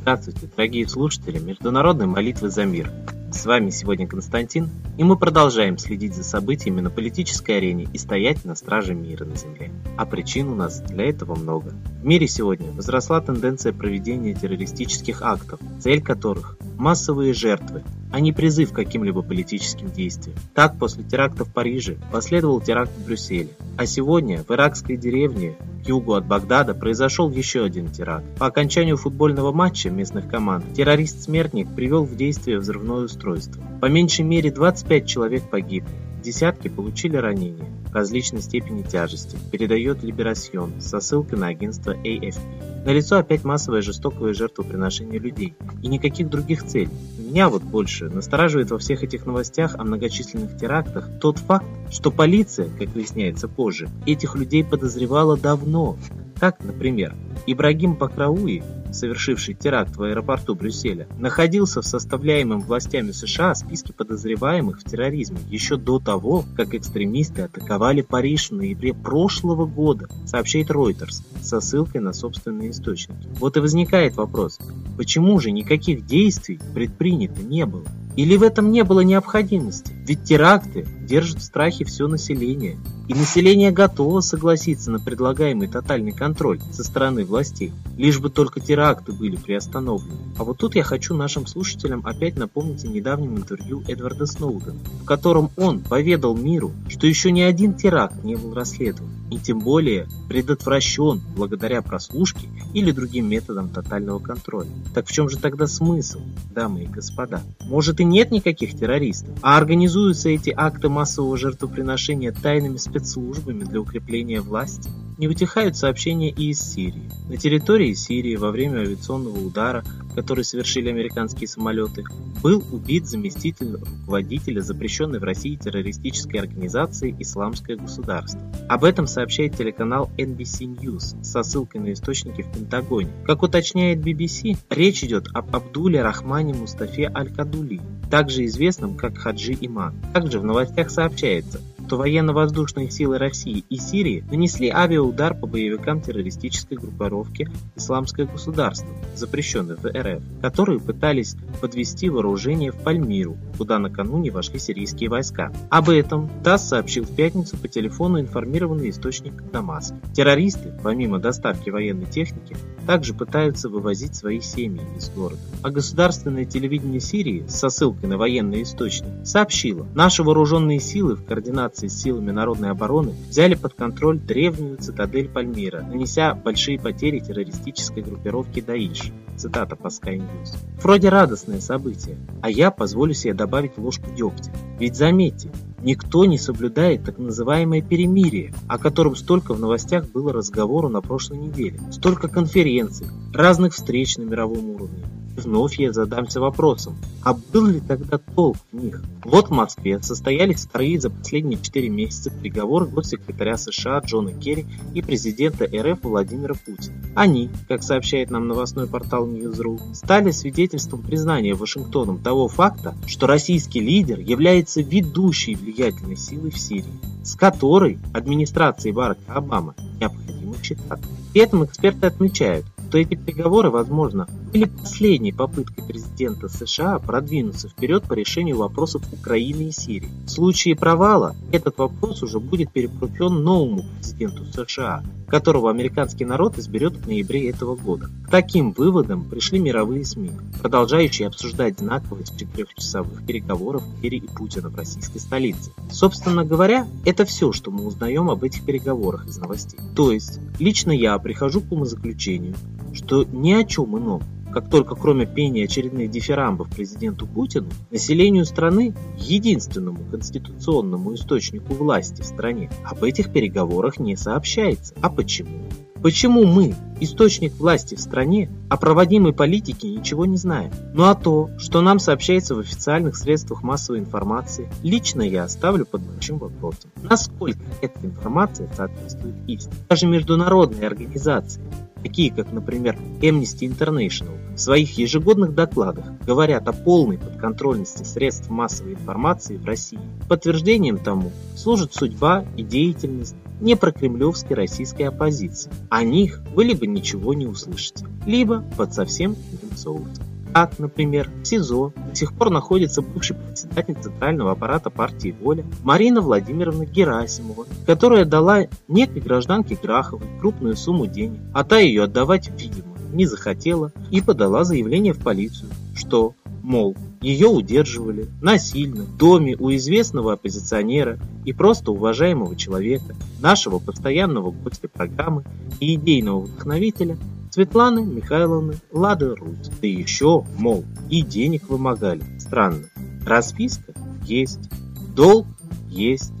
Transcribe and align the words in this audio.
Здравствуйте, 0.00 0.46
дорогие 0.56 0.88
слушатели 0.88 1.38
Международной 1.38 2.06
молитвы 2.06 2.48
за 2.48 2.64
мир. 2.64 2.90
С 3.38 3.46
вами 3.46 3.70
сегодня 3.70 4.08
Константин, 4.08 4.68
и 4.96 5.04
мы 5.04 5.16
продолжаем 5.16 5.78
следить 5.78 6.12
за 6.12 6.24
событиями 6.24 6.80
на 6.80 6.90
политической 6.90 7.58
арене 7.58 7.86
и 7.92 7.96
стоять 7.96 8.44
на 8.44 8.56
страже 8.56 8.96
мира 8.96 9.24
на 9.24 9.36
Земле. 9.36 9.70
А 9.96 10.06
причин 10.06 10.48
у 10.48 10.56
нас 10.56 10.80
для 10.80 11.08
этого 11.08 11.36
много. 11.36 11.72
В 12.02 12.04
мире 12.04 12.26
сегодня 12.26 12.72
возросла 12.72 13.20
тенденция 13.20 13.72
проведения 13.72 14.34
террористических 14.34 15.22
актов, 15.22 15.60
цель 15.78 16.02
которых– 16.02 16.56
массовые 16.78 17.32
жертвы, 17.32 17.84
а 18.12 18.20
не 18.20 18.32
призыв 18.32 18.72
к 18.72 18.76
каким-либо 18.76 19.22
политическим 19.22 19.90
действиям. 19.90 20.36
Так, 20.54 20.78
после 20.78 21.04
теракта 21.04 21.44
в 21.44 21.52
Париже 21.52 21.96
последовал 22.10 22.60
теракт 22.60 22.92
в 22.96 23.04
Брюсселе, 23.04 23.48
а 23.76 23.86
сегодня 23.86 24.42
в 24.42 24.50
иракской 24.50 24.96
деревне 24.96 25.56
к 25.84 25.88
югу 25.88 26.14
от 26.14 26.26
Багдада 26.26 26.74
произошел 26.74 27.30
еще 27.30 27.64
один 27.64 27.88
теракт. 27.88 28.24
По 28.38 28.46
окончанию 28.46 28.96
футбольного 28.96 29.52
матча 29.52 29.90
местных 29.90 30.28
команд 30.28 30.64
террорист-смертник 30.74 31.74
привел 31.74 32.04
в 32.04 32.16
действие 32.16 32.58
взрывное 32.58 33.04
устройство. 33.04 33.62
По 33.80 33.86
меньшей 33.86 34.24
мере 34.24 34.50
25 34.50 35.06
человек 35.06 35.48
погибли, 35.50 35.90
десятки 36.22 36.68
получили 36.68 37.16
ранения 37.16 37.68
различной 37.92 38.42
степени 38.42 38.82
тяжести, 38.82 39.36
передает 39.50 40.02
Либерасьон 40.02 40.80
со 40.80 41.00
ссылкой 41.00 41.38
на 41.38 41.48
агентство 41.48 41.92
AFP. 41.92 42.84
Налицо 42.84 43.18
опять 43.18 43.44
массовое 43.44 43.82
жестокое 43.82 44.34
жертвоприношение 44.34 45.18
людей 45.18 45.54
и 45.82 45.88
никаких 45.88 46.28
других 46.28 46.64
целей. 46.64 46.90
Меня 47.28 47.50
вот 47.50 47.62
больше 47.62 48.08
настораживает 48.08 48.70
во 48.70 48.78
всех 48.78 49.02
этих 49.02 49.26
новостях 49.26 49.74
о 49.74 49.84
многочисленных 49.84 50.56
терактах 50.56 51.10
тот 51.20 51.36
факт, 51.36 51.66
что 51.90 52.10
полиция, 52.10 52.70
как 52.78 52.88
выясняется 52.88 53.48
позже, 53.48 53.90
этих 54.06 54.34
людей 54.34 54.64
подозревала 54.64 55.36
давно. 55.36 55.98
Так, 56.40 56.64
например, 56.64 57.14
Ибрагим 57.46 57.96
Бакрауи, 57.96 58.62
совершивший 58.92 59.54
теракт 59.54 59.96
в 59.96 60.02
аэропорту 60.02 60.54
Брюсселя, 60.54 61.06
находился 61.18 61.82
в 61.82 61.86
составляемом 61.86 62.60
властями 62.60 63.10
США 63.10 63.54
списке 63.54 63.92
подозреваемых 63.92 64.80
в 64.80 64.84
терроризме 64.84 65.38
еще 65.48 65.76
до 65.76 65.98
того, 65.98 66.44
как 66.56 66.74
экстремисты 66.74 67.42
атаковали 67.42 68.02
Париж 68.02 68.50
в 68.50 68.54
ноябре 68.54 68.94
прошлого 68.94 69.66
года, 69.66 70.08
сообщает 70.26 70.70
Reuters 70.70 71.22
со 71.42 71.60
ссылкой 71.60 72.00
на 72.00 72.12
собственные 72.12 72.70
источники. 72.70 73.28
Вот 73.38 73.56
и 73.56 73.60
возникает 73.60 74.16
вопрос, 74.16 74.58
почему 74.96 75.38
же 75.38 75.50
никаких 75.50 76.06
действий 76.06 76.58
предпринято 76.74 77.42
не 77.42 77.66
было? 77.66 77.84
Или 78.18 78.36
в 78.36 78.42
этом 78.42 78.72
не 78.72 78.82
было 78.82 78.98
необходимости? 79.02 79.92
Ведь 80.04 80.24
теракты 80.24 80.84
держат 81.02 81.38
в 81.38 81.44
страхе 81.44 81.84
все 81.84 82.08
население. 82.08 82.76
И 83.06 83.14
население 83.14 83.70
готово 83.70 84.22
согласиться 84.22 84.90
на 84.90 84.98
предлагаемый 84.98 85.68
тотальный 85.68 86.10
контроль 86.10 86.58
со 86.72 86.82
стороны 86.82 87.24
властей, 87.24 87.72
лишь 87.96 88.18
бы 88.18 88.28
только 88.28 88.58
теракты 88.58 89.12
были 89.12 89.36
приостановлены. 89.36 90.18
А 90.36 90.42
вот 90.42 90.58
тут 90.58 90.74
я 90.74 90.82
хочу 90.82 91.14
нашим 91.14 91.46
слушателям 91.46 92.04
опять 92.04 92.36
напомнить 92.36 92.84
о 92.84 92.88
недавнем 92.88 93.36
интервью 93.36 93.84
Эдварда 93.86 94.26
Сноудена, 94.26 94.80
в 95.00 95.04
котором 95.04 95.52
он 95.56 95.78
поведал 95.78 96.36
миру, 96.36 96.72
что 96.88 97.06
еще 97.06 97.30
ни 97.30 97.40
один 97.40 97.74
теракт 97.74 98.24
не 98.24 98.34
был 98.34 98.52
расследован, 98.52 99.12
и 99.30 99.38
тем 99.38 99.60
более 99.60 100.06
предотвращен 100.28 101.20
благодаря 101.36 101.82
прослушке 101.82 102.48
или 102.74 102.90
другим 102.90 103.28
методам 103.28 103.68
тотального 103.68 104.18
контроля. 104.18 104.70
Так 104.94 105.06
в 105.06 105.12
чем 105.12 105.28
же 105.28 105.38
тогда 105.38 105.66
смысл, 105.66 106.20
дамы 106.54 106.84
и 106.84 106.86
господа? 106.86 107.42
Может 107.60 108.00
и 108.00 108.04
нет 108.04 108.30
никаких 108.30 108.78
террористов, 108.78 109.36
а 109.42 109.56
организуются 109.56 110.28
эти 110.28 110.52
акты 110.56 110.88
массового 110.88 111.36
жертвоприношения 111.36 112.32
тайными 112.32 112.76
спецслужбами 112.76 113.64
для 113.64 113.80
укрепления 113.80 114.40
власти? 114.40 114.90
Не 115.18 115.26
вытихают 115.26 115.76
сообщения 115.76 116.30
и 116.30 116.50
из 116.50 116.60
Сирии. 116.60 117.10
На 117.28 117.36
территории 117.36 117.92
Сирии 117.92 118.36
во 118.36 118.52
время 118.52 118.82
авиационного 118.82 119.36
удара, 119.38 119.84
который 120.14 120.44
совершили 120.44 120.90
американские 120.90 121.48
самолеты, 121.48 122.04
был 122.40 122.62
убит 122.70 123.06
заместитель 123.06 123.72
руководителя 123.74 124.60
запрещенной 124.60 125.18
в 125.18 125.24
России 125.24 125.56
террористической 125.56 126.38
организации 126.38 127.16
«Исламское 127.18 127.76
государство». 127.76 128.40
Об 128.68 128.84
этом 128.84 129.08
сообщает 129.08 129.56
телеканал 129.56 130.08
NBC 130.16 130.78
News 130.78 131.24
со 131.24 131.42
ссылкой 131.42 131.80
на 131.80 131.92
источники 131.94 132.42
в 132.42 132.52
Пентагоне. 132.52 133.10
Как 133.26 133.42
уточняет 133.42 133.98
BBC, 133.98 134.56
речь 134.70 135.02
идет 135.02 135.26
об 135.34 135.54
Абдуле 135.54 136.00
Рахмане 136.00 136.54
Мустафе 136.54 137.10
Аль-Кадули, 137.12 137.80
также 138.08 138.44
известном 138.44 138.96
как 138.96 139.18
Хаджи 139.18 139.58
Иман. 139.60 139.96
Также 140.14 140.38
в 140.38 140.44
новостях 140.44 140.90
сообщается, 140.90 141.60
что 141.88 141.96
военно-воздушные 141.96 142.90
силы 142.90 143.16
России 143.16 143.64
и 143.70 143.78
Сирии 143.78 144.22
нанесли 144.30 144.68
авиаудар 144.68 145.34
по 145.34 145.46
боевикам 145.46 146.02
террористической 146.02 146.76
группировки 146.76 147.48
«Исламское 147.76 148.26
государство», 148.26 148.90
запрещенной 149.16 149.76
в 149.76 149.86
РФ, 149.86 150.22
которые 150.42 150.80
пытались 150.80 151.34
подвести 151.62 152.10
вооружение 152.10 152.72
в 152.72 152.76
Пальмиру, 152.76 153.38
куда 153.56 153.78
накануне 153.78 154.30
вошли 154.30 154.58
сирийские 154.58 155.08
войска. 155.08 155.50
Об 155.70 155.88
этом 155.88 156.28
ТАСС 156.44 156.68
сообщил 156.68 157.04
в 157.04 157.16
пятницу 157.16 157.56
по 157.56 157.68
телефону 157.68 158.20
информированный 158.20 158.90
источник 158.90 159.50
Дамаск. 159.50 159.94
Террористы, 160.12 160.78
помимо 160.84 161.18
доставки 161.18 161.70
военной 161.70 162.04
техники, 162.04 162.54
также 162.86 163.14
пытаются 163.14 163.70
вывозить 163.70 164.14
свои 164.14 164.40
семьи 164.40 164.82
из 164.94 165.08
города. 165.08 165.40
А 165.62 165.70
государственное 165.70 166.44
телевидение 166.44 167.00
Сирии 167.00 167.46
со 167.48 167.70
ссылкой 167.70 168.10
на 168.10 168.18
военный 168.18 168.62
источник 168.62 169.08
сообщило, 169.24 169.86
наши 169.94 170.22
вооруженные 170.22 170.80
силы 170.80 171.14
в 171.14 171.24
координации 171.24 171.77
операции 171.78 171.88
силами 171.88 172.30
народной 172.30 172.70
обороны 172.70 173.14
взяли 173.28 173.54
под 173.54 173.74
контроль 173.74 174.18
древнюю 174.18 174.78
цитадель 174.78 175.28
Пальмира, 175.28 175.82
нанеся 175.82 176.34
большие 176.34 176.78
потери 176.78 177.20
террористической 177.20 178.02
группировке 178.02 178.62
Даиш. 178.62 179.12
Цитата 179.36 179.76
по 179.76 179.86
Sky 179.86 180.16
News. 180.16 180.56
Вроде 180.82 181.08
радостное 181.10 181.60
событие, 181.60 182.16
а 182.42 182.50
я 182.50 182.72
позволю 182.72 183.14
себе 183.14 183.34
добавить 183.34 183.78
ложку 183.78 184.10
дегтя. 184.10 184.50
Ведь 184.80 184.96
заметьте, 184.96 185.50
никто 185.80 186.24
не 186.24 186.38
соблюдает 186.38 187.04
так 187.04 187.18
называемое 187.18 187.80
перемирие, 187.82 188.52
о 188.66 188.78
котором 188.78 189.14
столько 189.14 189.54
в 189.54 189.60
новостях 189.60 190.10
было 190.10 190.32
разговору 190.32 190.88
на 190.88 191.00
прошлой 191.00 191.38
неделе. 191.38 191.78
Столько 191.92 192.26
конференций, 192.26 193.06
разных 193.32 193.74
встреч 193.74 194.16
на 194.16 194.22
мировом 194.22 194.70
уровне. 194.70 195.04
Вновь 195.38 195.78
я 195.78 195.92
задамся 195.92 196.40
вопросом, 196.40 196.96
а 197.22 197.32
был 197.32 197.66
ли 197.66 197.78
тогда 197.78 198.18
толк 198.18 198.56
в 198.72 198.76
них? 198.76 199.00
Вот 199.22 199.48
в 199.48 199.52
Москве 199.52 200.02
состоялись 200.02 200.66
вторые 200.66 201.00
за 201.00 201.10
последние 201.10 201.60
4 201.62 201.88
месяца 201.88 202.30
переговоры 202.30 202.86
госсекретаря 202.86 203.56
США 203.56 204.00
Джона 204.00 204.32
Керри 204.32 204.66
и 204.94 205.00
президента 205.00 205.64
РФ 205.64 206.00
Владимира 206.02 206.54
Путина. 206.54 206.96
Они, 207.14 207.50
как 207.68 207.84
сообщает 207.84 208.30
нам 208.30 208.48
новостной 208.48 208.88
портал 208.88 209.28
News.ru, 209.28 209.94
стали 209.94 210.32
свидетельством 210.32 211.02
признания 211.02 211.54
Вашингтоном 211.54 212.18
того 212.18 212.48
факта, 212.48 212.96
что 213.06 213.28
российский 213.28 213.80
лидер 213.80 214.18
является 214.18 214.80
ведущей 214.80 215.54
влиятельной 215.54 216.16
силой 216.16 216.50
в 216.50 216.58
Сирии, 216.58 216.98
с 217.22 217.36
которой 217.36 218.00
администрации 218.12 218.90
Барака 218.90 219.20
Обамы 219.28 219.74
необходимо 220.00 220.56
считаться. 220.60 221.08
При 221.32 221.42
этом 221.42 221.64
эксперты 221.64 222.08
отмечают, 222.08 222.66
что 222.88 222.98
эти 222.98 223.14
переговоры, 223.14 223.70
возможно, 223.70 224.26
были 224.52 224.64
последней 224.64 225.32
попыткой 225.32 225.84
президента 225.84 226.48
США 226.48 226.98
продвинуться 226.98 227.68
вперед 227.68 228.04
по 228.04 228.14
решению 228.14 228.58
вопросов 228.58 229.02
Украины 229.12 229.68
и 229.68 229.72
Сирии. 229.72 230.10
В 230.24 230.30
случае 230.30 230.74
провала 230.74 231.36
этот 231.52 231.78
вопрос 231.78 232.22
уже 232.22 232.40
будет 232.40 232.72
перепоручен 232.72 233.42
новому 233.42 233.84
президенту 234.00 234.44
США, 234.46 235.02
которого 235.28 235.70
американский 235.70 236.24
народ 236.24 236.58
изберет 236.58 236.96
в 236.96 237.06
ноябре 237.06 237.50
этого 237.50 237.76
года. 237.76 238.08
К 238.26 238.30
таким 238.30 238.72
выводам 238.72 239.24
пришли 239.24 239.58
мировые 239.58 240.04
СМИ, 240.04 240.30
продолжающие 240.60 241.28
обсуждать 241.28 241.78
знаковость 241.78 242.38
четырехчасовых 242.38 243.26
переговоров 243.26 243.82
Керри 244.00 244.18
и 244.18 244.26
Путина 244.26 244.70
в 244.70 244.76
российской 244.76 245.18
столице. 245.18 245.72
Собственно 245.90 246.44
говоря, 246.44 246.86
это 247.04 247.24
все, 247.24 247.52
что 247.52 247.70
мы 247.70 247.86
узнаем 247.86 248.30
об 248.30 248.42
этих 248.42 248.64
переговорах 248.64 249.26
из 249.26 249.36
новостей. 249.38 249.78
То 249.94 250.12
есть, 250.12 250.40
лично 250.58 250.92
я 250.92 251.18
прихожу 251.18 251.60
к 251.60 251.70
умозаключению, 251.70 252.54
что 252.94 253.24
ни 253.24 253.52
о 253.52 253.64
чем 253.64 253.98
ином 253.98 254.22
как 254.52 254.68
только 254.70 254.94
кроме 254.94 255.26
пения 255.26 255.64
очередных 255.64 256.10
дифирамбов 256.10 256.68
президенту 256.70 257.26
Путину, 257.26 257.68
населению 257.90 258.44
страны, 258.44 258.94
единственному 259.18 260.00
конституционному 260.10 261.14
источнику 261.14 261.74
власти 261.74 262.22
в 262.22 262.26
стране, 262.26 262.70
об 262.84 263.04
этих 263.04 263.32
переговорах 263.32 263.98
не 263.98 264.16
сообщается. 264.16 264.94
А 265.00 265.10
почему? 265.10 265.68
Почему 266.02 266.44
мы, 266.44 266.76
источник 267.00 267.54
власти 267.54 267.96
в 267.96 268.00
стране, 268.00 268.48
о 268.68 268.76
проводимой 268.76 269.32
политике 269.32 269.90
ничего 269.90 270.26
не 270.26 270.36
знаем? 270.36 270.70
Ну 270.94 271.04
а 271.04 271.14
то, 271.16 271.50
что 271.58 271.80
нам 271.80 271.98
сообщается 271.98 272.54
в 272.54 272.60
официальных 272.60 273.16
средствах 273.16 273.64
массовой 273.64 273.98
информации, 273.98 274.70
лично 274.84 275.22
я 275.22 275.42
оставлю 275.44 275.86
под 275.86 276.02
большим 276.02 276.38
вопросом. 276.38 276.92
Насколько 277.02 277.60
эта 277.80 277.98
информация 278.06 278.68
соответствует 278.76 279.34
истине? 279.48 279.74
Даже 279.88 280.06
международные 280.06 280.86
организации 280.86 281.62
такие 282.02 282.32
как, 282.32 282.52
например, 282.52 282.96
Amnesty 283.20 283.68
International, 283.68 284.54
в 284.54 284.58
своих 284.58 284.98
ежегодных 284.98 285.54
докладах 285.54 286.04
говорят 286.26 286.66
о 286.68 286.72
полной 286.72 287.18
подконтрольности 287.18 288.02
средств 288.02 288.50
массовой 288.50 288.94
информации 288.94 289.56
в 289.56 289.64
России. 289.64 290.00
Подтверждением 290.28 290.98
тому 290.98 291.30
служит 291.56 291.94
судьба 291.94 292.44
и 292.56 292.62
деятельность 292.62 293.36
непрокремлевской 293.60 294.56
российской 294.56 295.04
оппозиции. 295.04 295.70
О 295.90 296.02
них 296.02 296.42
вы 296.54 296.64
либо 296.64 296.86
ничего 296.86 297.34
не 297.34 297.46
услышите, 297.46 298.06
либо 298.26 298.64
под 298.76 298.94
совсем 298.94 299.32
иным 299.32 299.76
соусом. 299.76 300.27
Так, 300.54 300.78
например, 300.78 301.30
в 301.42 301.46
СИЗО 301.46 301.92
до 301.96 302.14
сих 302.14 302.32
пор 302.32 302.50
находится 302.50 303.02
бывший 303.02 303.36
председатель 303.36 303.94
Центрального 304.00 304.52
аппарата 304.52 304.90
партии 304.90 305.34
«Воля» 305.40 305.64
Марина 305.84 306.20
Владимировна 306.20 306.84
Герасимова, 306.84 307.66
которая 307.86 308.24
дала 308.24 308.64
некой 308.88 309.20
гражданке 309.20 309.78
Граховой 309.80 310.26
крупную 310.40 310.76
сумму 310.76 311.06
денег, 311.06 311.38
а 311.54 311.64
та 311.64 311.78
ее 311.78 312.04
отдавать, 312.04 312.50
видимо, 312.60 312.96
не 313.12 313.26
захотела 313.26 313.92
и 314.10 314.20
подала 314.20 314.64
заявление 314.64 315.12
в 315.12 315.18
полицию, 315.18 315.70
что, 315.94 316.34
мол, 316.62 316.96
ее 317.20 317.48
удерживали 317.48 318.28
насильно 318.40 319.04
в 319.04 319.16
доме 319.16 319.56
у 319.58 319.70
известного 319.74 320.34
оппозиционера 320.34 321.18
и 321.44 321.52
просто 321.52 321.92
уважаемого 321.92 322.56
человека, 322.56 323.14
нашего 323.40 323.78
постоянного 323.78 324.50
гостя 324.50 324.88
программы 324.88 325.44
и 325.80 325.94
идейного 325.94 326.40
вдохновителя 326.40 327.16
Светланы 327.50 328.04
Михайловны 328.04 328.78
Лада 328.92 329.34
Русь. 329.34 329.70
Да 329.80 329.86
еще, 329.86 330.44
мол, 330.58 330.84
и 331.08 331.22
денег 331.22 331.68
вымогали. 331.68 332.22
Странно. 332.38 332.84
Расписка 333.24 333.94
есть, 334.24 334.70
долг 335.14 335.46
есть. 335.88 336.32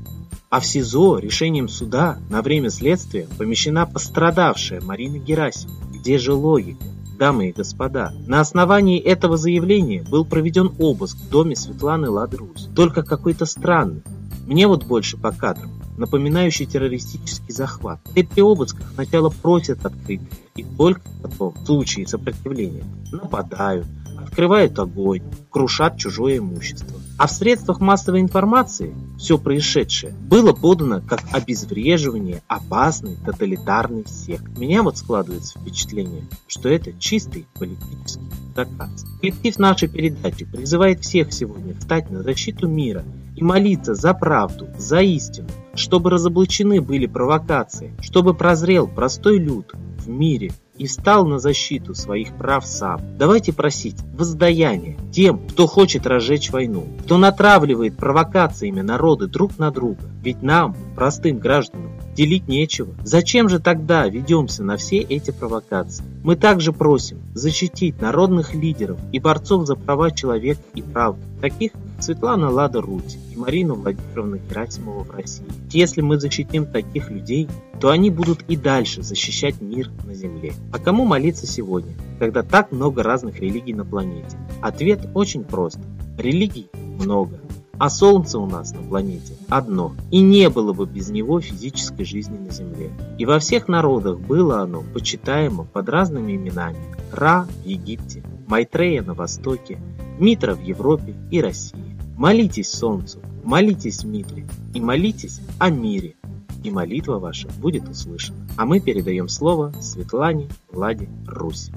А 0.50 0.60
в 0.60 0.66
СИЗО 0.66 1.18
решением 1.18 1.68
суда 1.68 2.18
на 2.30 2.40
время 2.40 2.70
следствия 2.70 3.28
помещена 3.36 3.86
пострадавшая 3.86 4.80
Марина 4.80 5.18
Герасимова. 5.18 5.76
Где 5.92 6.18
же 6.18 6.32
логика? 6.32 6.84
Дамы 7.18 7.48
и 7.48 7.52
господа, 7.52 8.12
на 8.26 8.40
основании 8.40 9.00
этого 9.00 9.36
заявления 9.36 10.04
был 10.08 10.24
проведен 10.24 10.72
обыск 10.78 11.16
в 11.16 11.28
доме 11.28 11.56
Светланы 11.56 12.08
Ладрусь. 12.08 12.68
Только 12.76 13.02
какой-то 13.02 13.44
странный. 13.44 14.02
Мне 14.46 14.68
вот 14.68 14.84
больше 14.84 15.16
по 15.16 15.32
кадрам 15.32 15.78
напоминающий 15.98 16.66
террористический 16.66 17.52
захват. 17.52 18.00
И 18.14 18.22
при 18.22 18.40
обысках 18.40 18.86
сначала 18.94 19.28
просят 19.28 19.84
открыть, 19.84 20.20
и 20.58 20.66
только 20.76 21.02
потом, 21.22 21.54
в 21.54 21.66
случае 21.66 22.06
сопротивления, 22.06 22.84
нападают, 23.12 23.86
открывают 24.18 24.78
огонь, 24.78 25.22
крушат 25.50 25.96
чужое 25.96 26.38
имущество. 26.38 26.98
А 27.18 27.26
в 27.26 27.32
средствах 27.32 27.80
массовой 27.80 28.20
информации 28.20 28.94
все 29.18 29.38
происшедшее 29.38 30.12
было 30.12 30.52
подано 30.52 31.00
как 31.00 31.20
обезвреживание 31.32 32.42
опасной 32.46 33.16
тоталитарной 33.16 34.04
секты. 34.06 34.48
Меня 34.56 34.82
вот 34.84 34.98
складывается 34.98 35.58
впечатление, 35.58 36.24
что 36.46 36.68
это 36.68 36.92
чистый 36.98 37.46
политический 37.58 38.22
заказ. 38.54 39.04
Коллектив 39.20 39.58
нашей 39.58 39.88
передачи 39.88 40.44
призывает 40.44 41.00
всех 41.00 41.32
сегодня 41.32 41.74
встать 41.74 42.10
на 42.10 42.22
защиту 42.22 42.68
мира 42.68 43.04
и 43.34 43.42
молиться 43.42 43.94
за 43.94 44.14
правду, 44.14 44.68
за 44.78 45.00
истину, 45.00 45.48
чтобы 45.74 46.10
разоблачены 46.10 46.80
были 46.80 47.06
провокации, 47.06 47.94
чтобы 48.00 48.34
прозрел 48.34 48.86
простой 48.86 49.38
люд 49.38 49.72
мире 50.08 50.52
и 50.76 50.86
встал 50.86 51.26
на 51.26 51.38
защиту 51.38 51.94
своих 51.94 52.36
прав 52.36 52.66
сам. 52.66 53.00
Давайте 53.18 53.52
просить 53.52 53.96
воздаяние 54.14 54.96
тем, 55.12 55.38
кто 55.48 55.66
хочет 55.66 56.06
разжечь 56.06 56.50
войну, 56.50 56.86
кто 57.04 57.18
натравливает 57.18 57.96
провокациями 57.96 58.80
народы 58.80 59.26
друг 59.26 59.58
на 59.58 59.70
друга. 59.70 60.02
Ведь 60.22 60.42
нам, 60.42 60.76
простым 60.94 61.38
гражданам, 61.38 61.92
делить 62.14 62.48
нечего. 62.48 62.94
Зачем 63.04 63.48
же 63.48 63.60
тогда 63.60 64.08
ведемся 64.08 64.64
на 64.64 64.76
все 64.76 64.98
эти 64.98 65.30
провокации? 65.30 66.04
Мы 66.24 66.36
также 66.36 66.72
просим 66.72 67.18
защитить 67.34 68.00
народных 68.00 68.54
лидеров 68.54 68.98
и 69.12 69.20
борцов 69.20 69.66
за 69.66 69.76
права 69.76 70.10
человека 70.10 70.62
и 70.74 70.82
правду, 70.82 71.22
таких 71.40 71.72
Светлана 71.98 72.50
Лада 72.50 72.80
Руть 72.80 73.18
и 73.32 73.36
Марину 73.36 73.74
Владимировну 73.74 74.36
Герасимову 74.36 75.02
в 75.04 75.10
России. 75.10 75.46
Если 75.70 76.00
мы 76.00 76.18
защитим 76.18 76.66
таких 76.66 77.10
людей, 77.10 77.48
то 77.80 77.90
они 77.90 78.10
будут 78.10 78.42
и 78.48 78.56
дальше 78.56 79.02
защищать 79.02 79.60
мир 79.60 79.90
на 80.04 80.14
Земле. 80.14 80.52
А 80.72 80.78
кому 80.78 81.04
молиться 81.04 81.46
сегодня, 81.46 81.94
когда 82.18 82.42
так 82.42 82.72
много 82.72 83.02
разных 83.02 83.40
религий 83.40 83.74
на 83.74 83.84
планете? 83.84 84.36
Ответ 84.62 85.08
очень 85.14 85.44
прост. 85.44 85.78
Религий 86.16 86.68
много, 87.00 87.40
а 87.78 87.90
Солнце 87.90 88.38
у 88.38 88.46
нас 88.46 88.72
на 88.72 88.82
планете 88.82 89.34
одно, 89.48 89.94
и 90.10 90.20
не 90.20 90.50
было 90.50 90.72
бы 90.72 90.84
без 90.84 91.10
него 91.10 91.40
физической 91.40 92.04
жизни 92.04 92.36
на 92.36 92.50
Земле. 92.50 92.90
И 93.18 93.24
во 93.24 93.38
всех 93.38 93.68
народах 93.68 94.18
было 94.18 94.62
оно 94.62 94.82
почитаемо 94.82 95.64
под 95.64 95.88
разными 95.88 96.34
именами. 96.34 96.78
Ра 97.12 97.46
в 97.62 97.66
Египте, 97.66 98.22
Майтрея 98.48 99.02
на 99.02 99.12
Востоке, 99.12 99.78
Митра 100.18 100.54
в 100.54 100.62
Европе 100.62 101.14
и 101.30 101.40
России. 101.42 101.98
Молитесь 102.16 102.70
Солнцу, 102.70 103.20
молитесь 103.44 104.04
Митре 104.04 104.46
и 104.74 104.80
молитесь 104.80 105.40
о 105.58 105.68
мире, 105.68 106.16
и 106.64 106.70
молитва 106.70 107.18
ваша 107.18 107.48
будет 107.60 107.86
услышана. 107.86 108.48
А 108.56 108.64
мы 108.64 108.80
передаем 108.80 109.28
слово 109.28 109.72
Светлане 109.82 110.48
Владе 110.70 111.10
Русь. 111.26 111.70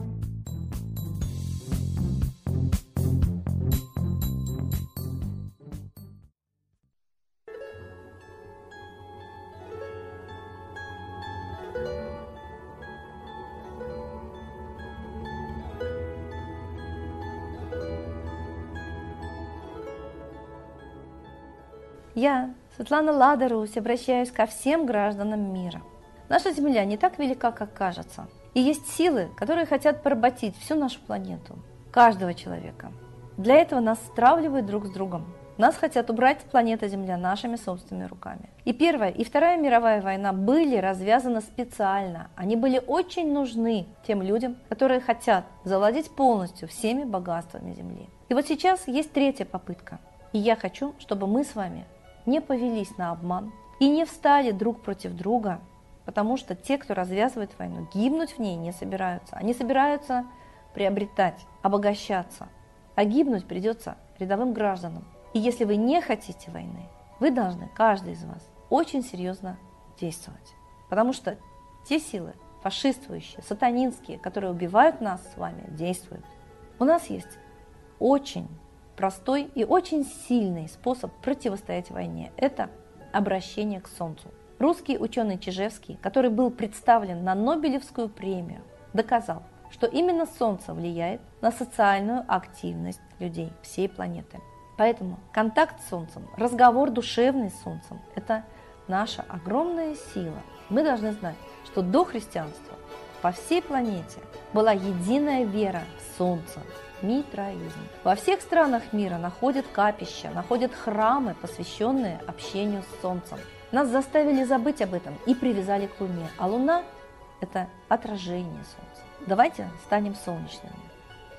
Светлана 22.92 23.14
Ладарусь, 23.14 23.78
обращаюсь 23.78 24.32
ко 24.32 24.46
всем 24.46 24.86
гражданам 24.86 25.54
мира. 25.54 25.82
Наша 26.28 26.52
Земля 26.52 26.84
не 26.84 26.98
так 26.98 27.20
велика, 27.20 27.54
как 27.54 27.74
кажется. 27.74 28.28
И 28.54 28.60
есть 28.60 28.86
силы, 28.86 29.30
которые 29.38 29.66
хотят 29.66 30.04
поработить 30.04 30.58
всю 30.58 30.76
нашу 30.76 31.00
планету, 31.00 31.58
каждого 31.90 32.34
человека. 32.34 32.92
Для 33.38 33.56
этого 33.56 33.80
нас 33.80 33.98
стравливают 34.08 34.66
друг 34.66 34.88
с 34.88 34.90
другом. 34.90 35.24
Нас 35.58 35.78
хотят 35.78 36.10
убрать 36.10 36.42
с 36.42 36.44
планеты 36.44 36.90
Земля 36.90 37.16
нашими 37.16 37.56
собственными 37.56 38.10
руками. 38.10 38.50
И 38.66 38.74
Первая, 38.74 39.12
и 39.12 39.24
Вторая 39.24 39.58
мировая 39.58 40.02
война 40.02 40.34
были 40.34 40.76
развязаны 40.76 41.40
специально. 41.40 42.28
Они 42.36 42.58
были 42.58 42.84
очень 42.86 43.32
нужны 43.32 43.86
тем 44.06 44.22
людям, 44.22 44.58
которые 44.68 45.00
хотят 45.00 45.46
завладеть 45.64 46.12
полностью 46.12 46.68
всеми 46.68 47.06
богатствами 47.06 47.74
Земли. 47.74 48.10
И 48.28 48.34
вот 48.34 48.48
сейчас 48.48 48.86
есть 48.86 49.14
третья 49.14 49.46
попытка. 49.46 50.00
И 50.34 50.40
я 50.40 50.58
хочу, 50.58 50.94
чтобы 51.00 51.26
мы 51.26 51.46
с 51.46 51.56
вами 51.56 51.86
не 52.26 52.42
повелись 52.42 52.98
на 52.98 53.12
обман 53.12 53.52
и 53.80 53.90
не 53.90 54.06
встали 54.06 54.52
друг 54.52 54.82
против 54.82 55.14
друга, 55.14 55.60
потому 56.06 56.38
что 56.38 56.56
те, 56.56 56.78
кто 56.78 56.94
развязывает 56.94 57.58
войну, 57.58 57.88
гибнуть 57.94 58.34
в 58.34 58.40
ней 58.40 58.56
не 58.56 58.72
собираются. 58.72 59.36
Они 59.36 59.54
собираются 59.54 60.26
приобретать, 60.74 61.46
обогащаться, 61.62 62.48
а 62.96 63.06
гибнуть 63.06 63.46
придется 63.46 63.98
рядовым 64.20 64.54
гражданам. 64.54 65.06
И 65.34 65.40
если 65.40 65.66
вы 65.66 65.76
не 65.78 66.02
хотите 66.02 66.52
войны, 66.52 66.90
вы 67.20 67.32
должны, 67.32 67.70
каждый 67.76 68.14
из 68.14 68.24
вас, 68.24 68.48
очень 68.70 69.04
серьезно 69.04 69.58
действовать. 70.00 70.56
Потому 70.90 71.14
что 71.14 71.38
те 71.88 72.00
силы, 72.00 72.34
фашистующие, 72.62 73.42
сатанинские, 73.44 74.18
которые 74.18 74.52
убивают 74.52 75.02
нас 75.02 75.22
с 75.34 75.38
вами, 75.38 75.64
действуют. 75.70 76.26
У 76.80 76.84
нас 76.84 77.10
есть 77.10 77.40
очень 78.00 78.48
простой 79.02 79.50
и 79.56 79.64
очень 79.64 80.06
сильный 80.06 80.68
способ 80.68 81.12
противостоять 81.24 81.90
войне– 81.90 82.32
это 82.38 82.70
обращение 83.12 83.82
к 83.82 83.88
Солнцу. 83.88 84.28
Русский 84.60 85.00
ученый 85.00 85.40
Чижевский, 85.40 85.98
который 86.04 86.30
был 86.30 86.52
представлен 86.52 87.24
на 87.24 87.34
Нобелевскую 87.34 88.10
премию, 88.10 88.62
доказал, 88.94 89.42
что 89.72 89.88
именно 89.88 90.28
Солнце 90.38 90.72
влияет 90.76 91.20
на 91.42 91.52
социальную 91.52 92.24
активность 92.28 93.02
людей 93.18 93.52
всей 93.64 93.90
планеты. 93.90 94.40
Поэтому 94.78 95.18
контакт 95.32 95.82
с 95.82 95.90
Солнцем, 95.90 96.30
разговор 96.38 96.92
душевный 96.92 97.50
с 97.50 97.60
Солнцем– 97.64 98.00
это 98.16 98.44
наша 98.88 99.26
огромная 99.28 99.96
сила. 100.14 100.44
Мы 100.70 100.84
должны 100.84 101.14
знать, 101.14 101.38
что 101.66 101.82
до 101.82 102.06
христианства 102.06 102.76
по 103.24 103.32
всей 103.32 103.64
планете 103.64 104.20
была 104.54 104.74
единая 104.74 105.44
вера 105.44 105.82
в 105.98 106.18
Солнце, 106.20 106.60
митраизм. 107.02 107.80
Во 108.04 108.16
всех 108.16 108.42
странах 108.42 108.94
мира 108.94 109.18
находят 109.18 109.66
капища, 109.68 110.30
находят 110.32 110.74
храмы, 110.74 111.36
посвященные 111.42 112.20
общению 112.28 112.84
с 112.84 113.02
Солнцем. 113.02 113.38
Нас 113.72 113.88
заставили 113.88 114.44
забыть 114.44 114.82
об 114.82 114.94
этом 114.94 115.18
и 115.26 115.34
привязали 115.34 115.88
к 115.88 116.00
Луне, 116.00 116.28
а 116.38 116.48
Луна– 116.48 116.84
это 117.42 117.68
отражение 117.88 118.64
Солнца. 118.64 119.04
Давайте 119.28 119.70
станем 119.86 120.16
солнечными. 120.16 120.76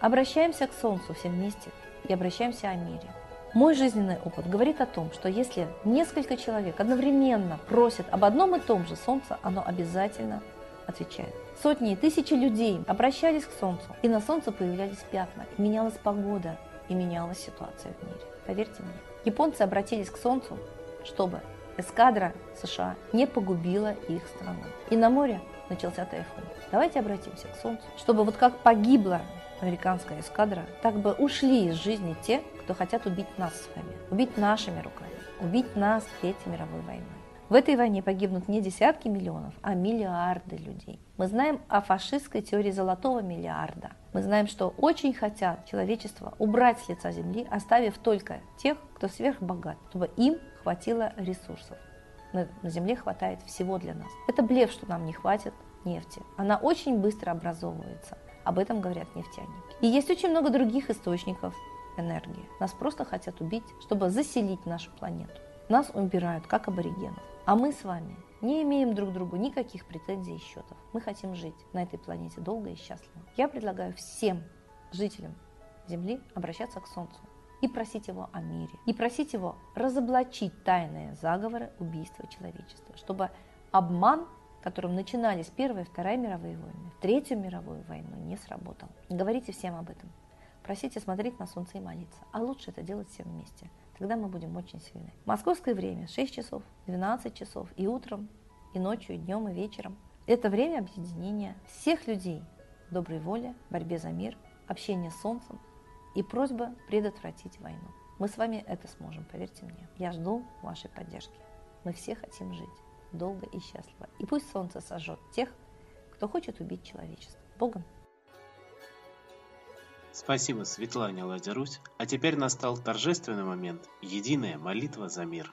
Обращаемся 0.00 0.66
к 0.66 0.72
Солнцу 0.72 1.14
все 1.14 1.28
вместе 1.28 1.70
и 2.08 2.12
обращаемся 2.12 2.70
о 2.70 2.74
мире. 2.74 3.08
Мой 3.54 3.74
жизненный 3.74 4.16
опыт 4.24 4.48
говорит 4.48 4.80
о 4.80 4.86
том, 4.86 5.12
что 5.12 5.28
если 5.28 5.68
несколько 5.84 6.38
человек 6.38 6.80
одновременно 6.80 7.58
просят 7.68 8.06
об 8.10 8.24
одном 8.24 8.56
и 8.56 8.60
том 8.60 8.86
же 8.86 8.96
Солнце, 8.96 9.38
оно 9.42 9.62
обязательно 9.66 10.42
отвечает. 10.86 11.34
Сотни 11.62 11.92
и 11.92 11.96
тысячи 11.96 12.34
людей 12.34 12.80
обращались 12.86 13.44
к 13.44 13.52
Солнцу, 13.58 13.86
и 14.02 14.08
на 14.08 14.20
Солнце 14.20 14.52
появлялись 14.52 15.04
пятна, 15.10 15.46
и 15.56 15.62
менялась 15.62 15.94
погода, 16.02 16.58
и 16.88 16.94
менялась 16.94 17.38
ситуация 17.38 17.92
в 17.92 18.02
мире. 18.04 18.20
Поверьте 18.46 18.82
мне. 18.82 18.92
Японцы 19.24 19.62
обратились 19.62 20.10
к 20.10 20.16
Солнцу, 20.16 20.58
чтобы 21.04 21.40
эскадра 21.76 22.32
США 22.60 22.96
не 23.12 23.26
погубила 23.26 23.92
их 24.08 24.26
страну. 24.26 24.62
И 24.90 24.96
на 24.96 25.10
море 25.10 25.40
начался 25.68 26.04
тайфун. 26.04 26.44
Давайте 26.70 27.00
обратимся 27.00 27.48
к 27.48 27.56
Солнцу, 27.56 27.84
чтобы 27.96 28.24
вот 28.24 28.36
как 28.36 28.58
погибла 28.58 29.20
американская 29.60 30.20
эскадра, 30.20 30.64
так 30.82 30.96
бы 30.96 31.12
ушли 31.12 31.68
из 31.68 31.74
жизни 31.74 32.16
те, 32.22 32.42
кто 32.62 32.74
хотят 32.74 33.06
убить 33.06 33.38
нас 33.38 33.52
с 33.54 33.68
вами, 33.76 33.96
убить 34.10 34.36
нашими 34.36 34.80
руками, 34.80 35.12
убить 35.40 35.76
нас 35.76 36.04
Третьей 36.20 36.50
мировой 36.50 36.80
войной. 36.80 37.21
В 37.52 37.54
этой 37.54 37.76
войне 37.76 38.02
погибнут 38.02 38.48
не 38.48 38.62
десятки 38.62 39.08
миллионов, 39.08 39.52
а 39.60 39.74
миллиарды 39.74 40.56
людей. 40.56 40.98
Мы 41.18 41.26
знаем 41.26 41.60
о 41.68 41.82
фашистской 41.82 42.40
теории 42.40 42.70
золотого 42.70 43.20
миллиарда. 43.20 43.90
Мы 44.14 44.22
знаем, 44.22 44.46
что 44.46 44.72
очень 44.78 45.12
хотят 45.12 45.66
человечество 45.66 46.32
убрать 46.38 46.78
с 46.78 46.88
лица 46.88 47.12
земли, 47.12 47.46
оставив 47.50 47.98
только 47.98 48.40
тех, 48.56 48.78
кто 48.94 49.06
сверхбогат, 49.06 49.76
чтобы 49.90 50.08
им 50.16 50.38
хватило 50.62 51.12
ресурсов. 51.18 51.76
На, 52.32 52.48
земле 52.62 52.96
хватает 52.96 53.42
всего 53.42 53.76
для 53.76 53.92
нас. 53.92 54.08
Это 54.28 54.42
блеф, 54.42 54.72
что 54.72 54.88
нам 54.88 55.04
не 55.04 55.12
хватит 55.12 55.52
нефти. 55.84 56.22
Она 56.38 56.56
очень 56.56 57.00
быстро 57.00 57.32
образовывается. 57.32 58.16
Об 58.44 58.58
этом 58.58 58.80
говорят 58.80 59.14
нефтяники. 59.14 59.52
И 59.82 59.86
есть 59.86 60.08
очень 60.08 60.30
много 60.30 60.48
других 60.48 60.88
источников 60.88 61.54
энергии. 61.98 62.48
Нас 62.60 62.72
просто 62.72 63.04
хотят 63.04 63.42
убить, 63.42 63.64
чтобы 63.82 64.08
заселить 64.08 64.64
нашу 64.64 64.90
планету. 64.92 65.38
Нас 65.68 65.90
убирают, 65.92 66.46
как 66.46 66.68
аборигенов. 66.68 67.22
А 67.44 67.56
мы 67.56 67.72
с 67.72 67.82
вами 67.82 68.16
не 68.40 68.62
имеем 68.62 68.94
друг 68.94 69.10
к 69.10 69.12
другу 69.12 69.34
никаких 69.34 69.84
претензий 69.86 70.36
и 70.36 70.38
счетов. 70.38 70.76
Мы 70.92 71.00
хотим 71.00 71.34
жить 71.34 71.56
на 71.72 71.82
этой 71.82 71.98
планете 71.98 72.40
долго 72.40 72.70
и 72.70 72.76
счастливо. 72.76 73.20
Я 73.36 73.48
предлагаю 73.48 73.92
всем 73.94 74.44
жителям 74.92 75.34
Земли 75.88 76.20
обращаться 76.34 76.78
к 76.78 76.86
Солнцу 76.86 77.18
и 77.60 77.66
просить 77.66 78.06
его 78.06 78.30
о 78.32 78.40
мире, 78.40 78.72
и 78.86 78.94
просить 78.94 79.32
его 79.32 79.56
разоблачить 79.74 80.62
тайные 80.62 81.16
заговоры 81.16 81.72
убийства 81.80 82.28
человечества, 82.28 82.96
чтобы 82.96 83.30
обман, 83.72 84.28
которым 84.62 84.94
начинались 84.94 85.46
Первая 85.46 85.82
и 85.82 85.86
Вторая 85.86 86.16
мировые 86.16 86.56
войны, 86.56 86.92
Третью 87.00 87.40
мировую 87.40 87.82
войну, 87.88 88.16
не 88.24 88.36
сработал. 88.36 88.88
Говорите 89.08 89.50
всем 89.50 89.74
об 89.74 89.90
этом. 89.90 90.12
Просите 90.62 91.00
смотреть 91.00 91.40
на 91.40 91.48
солнце 91.48 91.78
и 91.78 91.80
молиться. 91.80 92.20
А 92.30 92.40
лучше 92.40 92.70
это 92.70 92.82
делать 92.82 93.08
всем 93.10 93.26
вместе. 93.26 93.68
Тогда 93.98 94.16
мы 94.16 94.28
будем 94.28 94.56
очень 94.56 94.80
сильны. 94.80 95.12
Московское 95.24 95.74
время 95.74 96.08
6 96.08 96.34
часов, 96.34 96.62
12 96.86 97.34
часов 97.34 97.68
и 97.76 97.86
утром, 97.86 98.28
и 98.74 98.78
ночью, 98.78 99.16
и 99.16 99.18
днем, 99.18 99.48
и 99.48 99.52
вечером. 99.52 99.96
Это 100.26 100.48
время 100.48 100.78
объединения 100.78 101.56
всех 101.66 102.06
людей 102.06 102.42
доброй 102.90 103.20
воли, 103.20 103.54
борьбе 103.70 103.98
за 103.98 104.10
мир, 104.10 104.36
общения 104.68 105.10
с 105.10 105.20
солнцем 105.20 105.58
и 106.14 106.22
просьба 106.22 106.74
предотвратить 106.88 107.58
войну. 107.60 107.88
Мы 108.18 108.28
с 108.28 108.36
вами 108.36 108.62
это 108.66 108.86
сможем, 108.88 109.24
поверьте 109.24 109.64
мне. 109.64 109.88
Я 109.98 110.12
жду 110.12 110.44
вашей 110.62 110.90
поддержки. 110.90 111.34
Мы 111.84 111.92
все 111.92 112.14
хотим 112.14 112.52
жить 112.52 112.68
долго 113.12 113.46
и 113.46 113.58
счастливо. 113.58 114.08
И 114.18 114.26
пусть 114.26 114.50
солнце 114.50 114.80
сожжет 114.80 115.18
тех, 115.34 115.48
кто 116.12 116.28
хочет 116.28 116.60
убить 116.60 116.84
человечество. 116.84 117.40
Богом! 117.58 117.82
Спасибо 120.12 120.64
Светлане 120.64 121.24
Ладя-Русь. 121.24 121.80
А 121.96 122.04
теперь 122.04 122.36
настал 122.36 122.76
торжественный 122.76 123.44
момент– 123.44 123.88
единая 124.02 124.58
молитва 124.58 125.08
за 125.08 125.24
мир. 125.24 125.52